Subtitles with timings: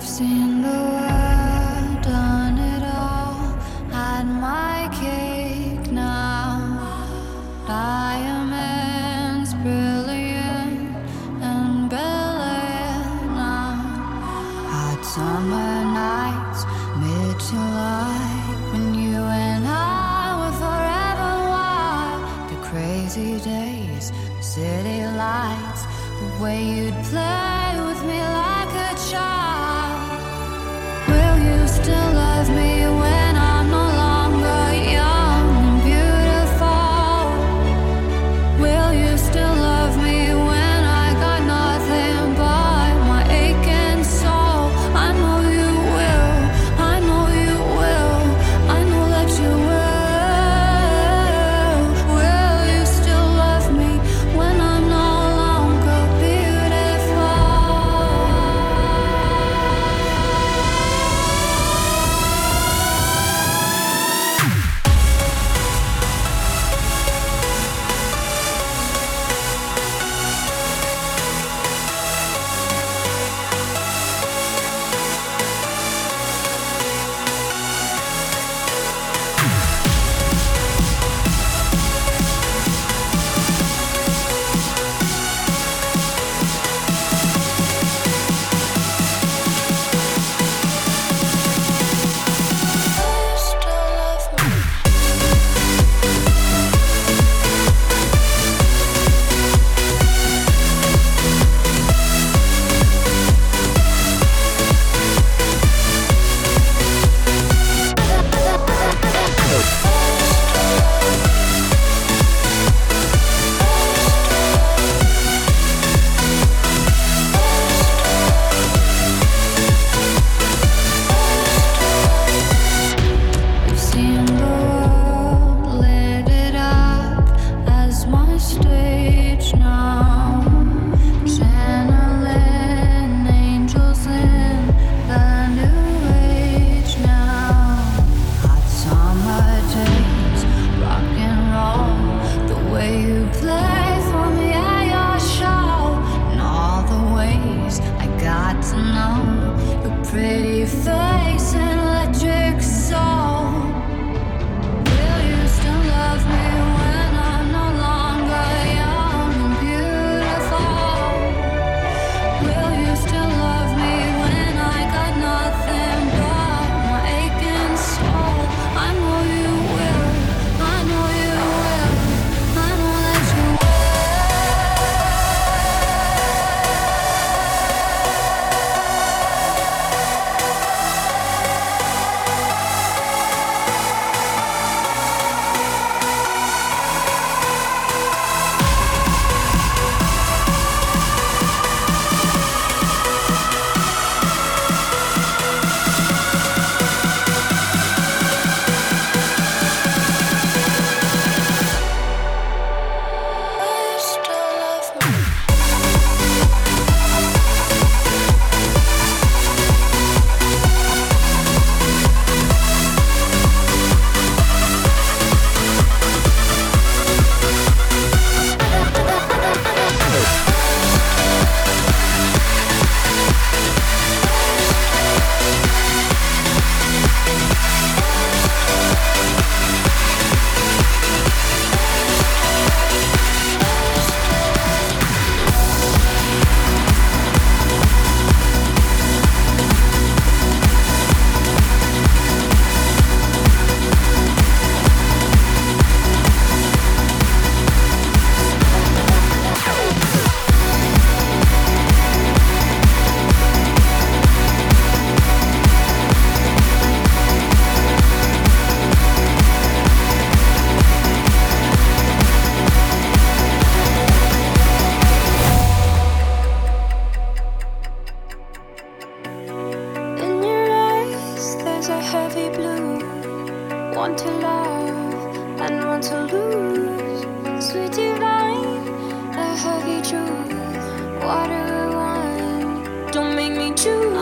[0.00, 1.09] I've through the jungle,
[283.82, 284.19] 生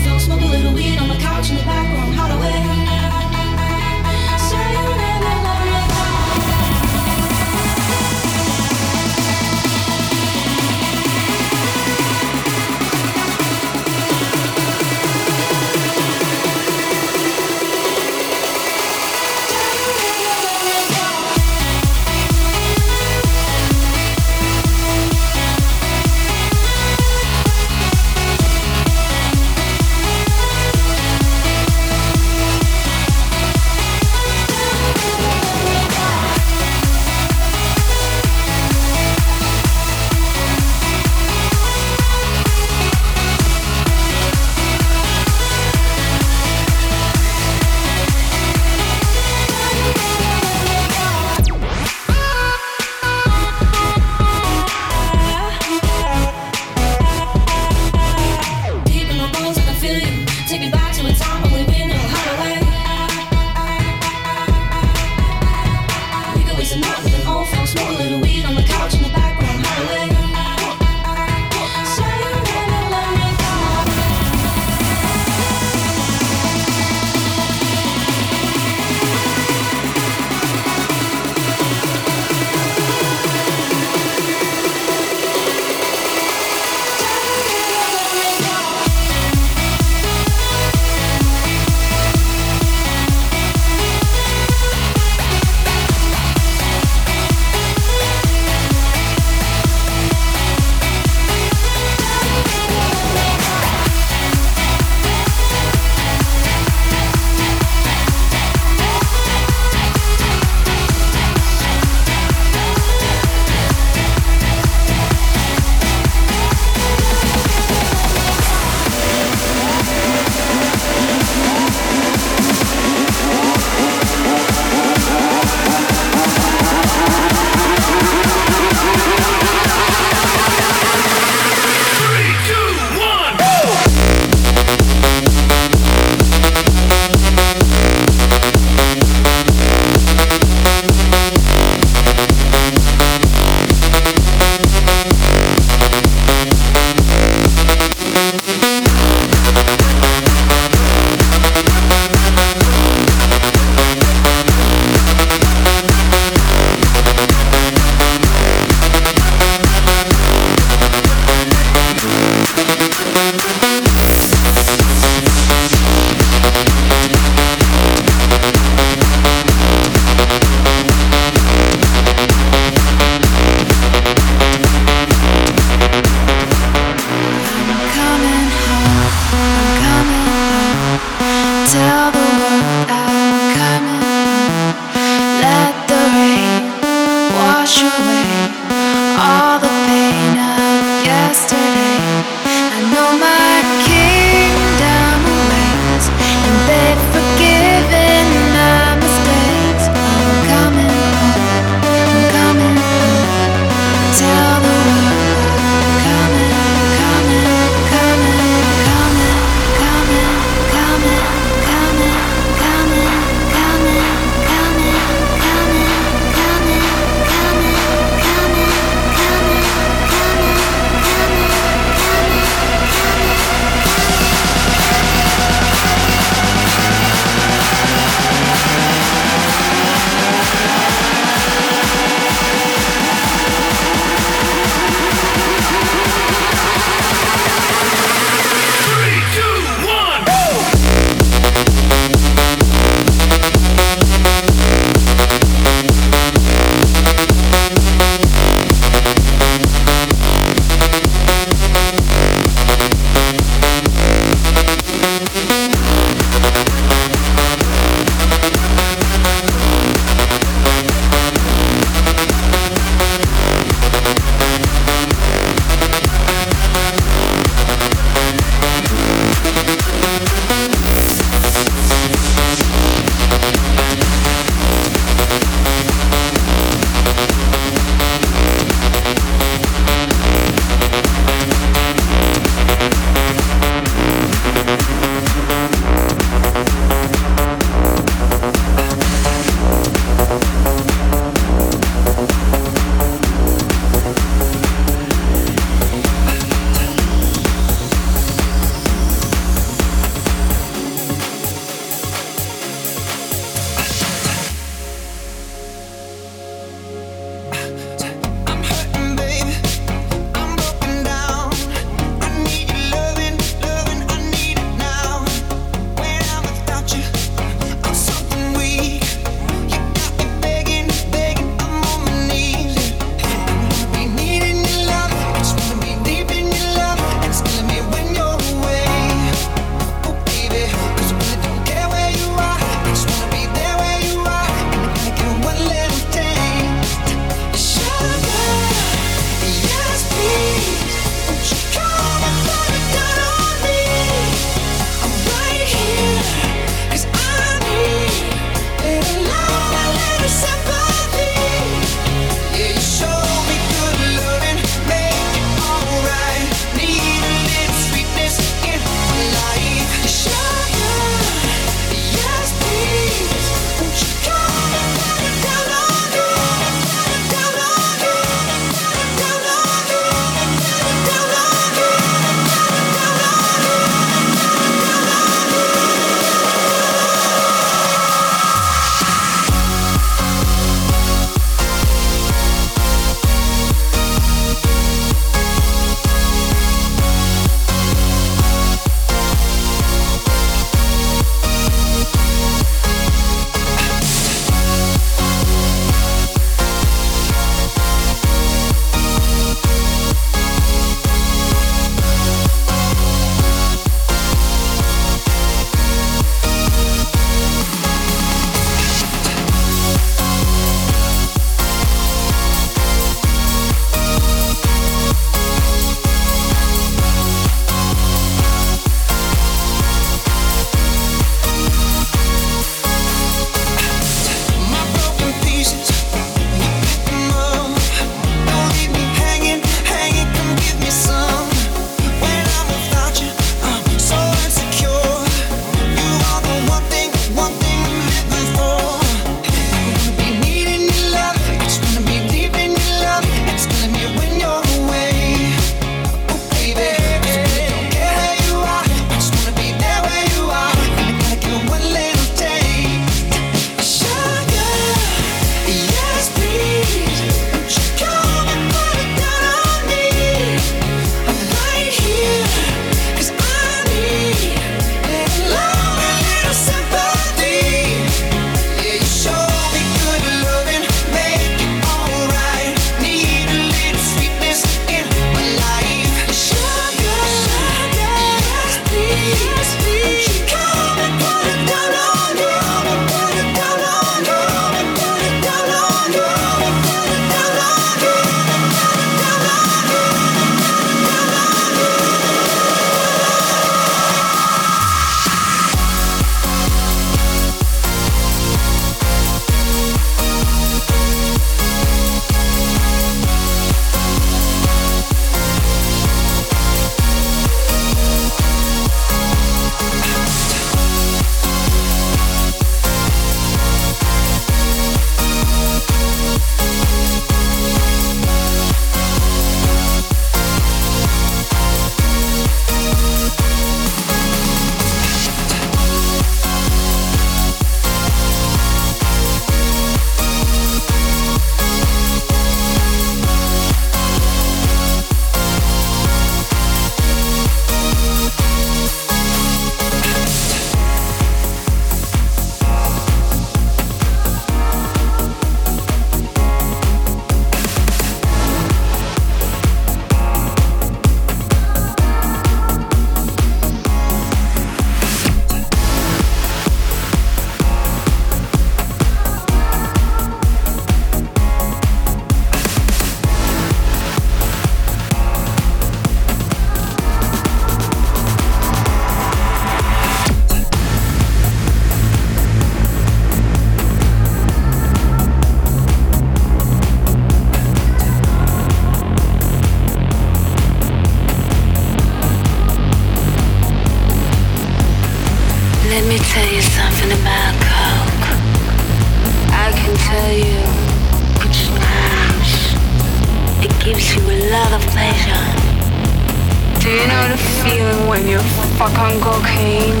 [598.16, 598.38] when you
[598.78, 600.00] fuck on cocaine?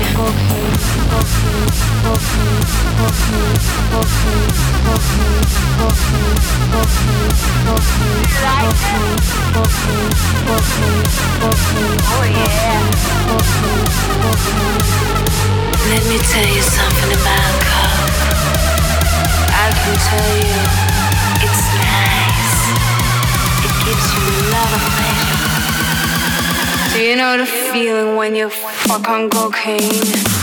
[12.08, 12.80] Oh yeah.
[15.90, 18.16] Let me tell you something about Coke.
[19.52, 20.56] I can tell you
[21.44, 22.56] it's nice.
[23.66, 25.35] It gives you a lot of pleasure.
[26.96, 30.35] Do you know the feeling when you fuck on cocaine?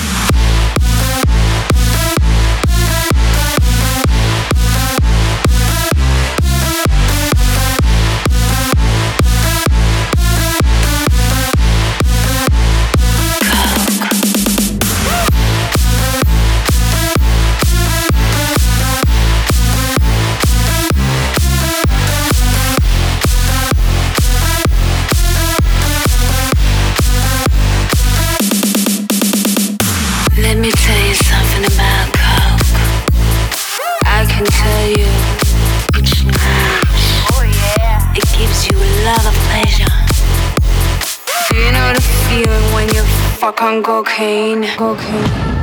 [43.44, 44.64] Fuck on cocaine.
[44.78, 45.63] Cocaine.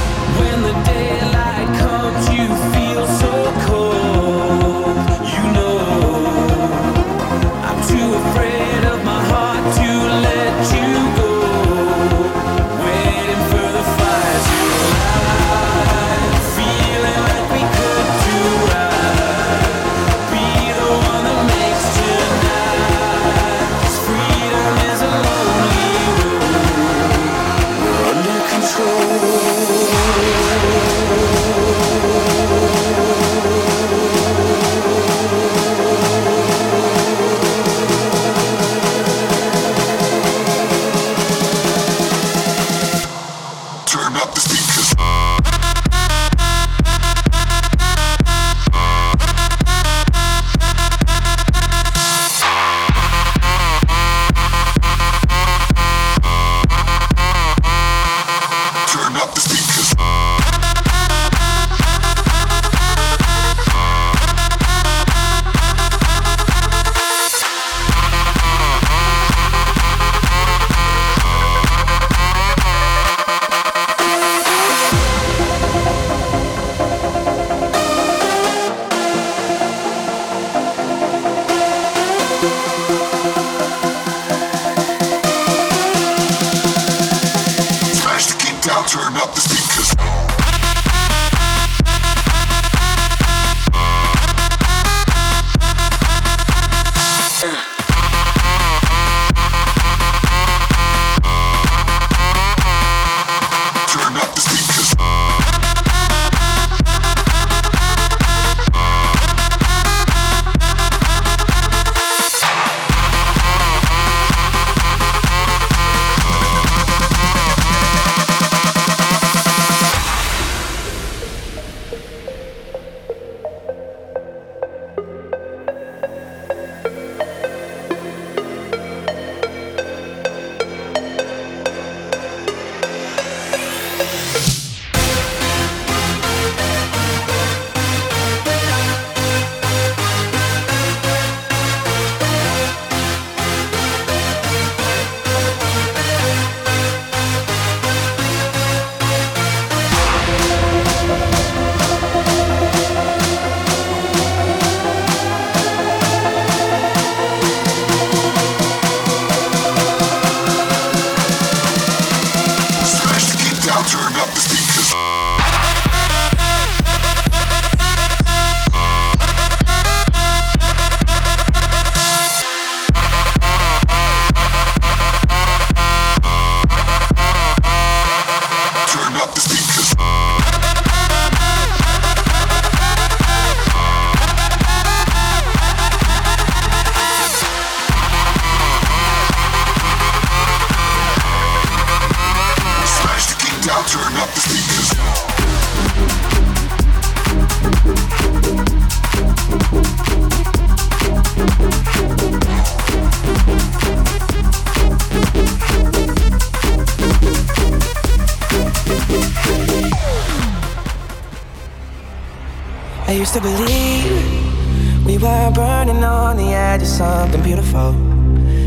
[213.13, 217.93] used to believe we were burning on the edge of something beautiful,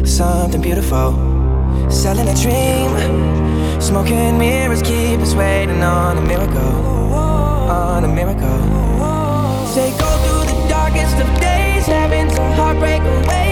[0.05, 1.15] something beautiful.
[1.91, 2.91] Selling a dream,
[3.81, 8.61] smoking mirrors keep us waiting on a miracle, on a miracle.
[9.67, 13.44] Say go through the darkest of days, having to heartbreak away.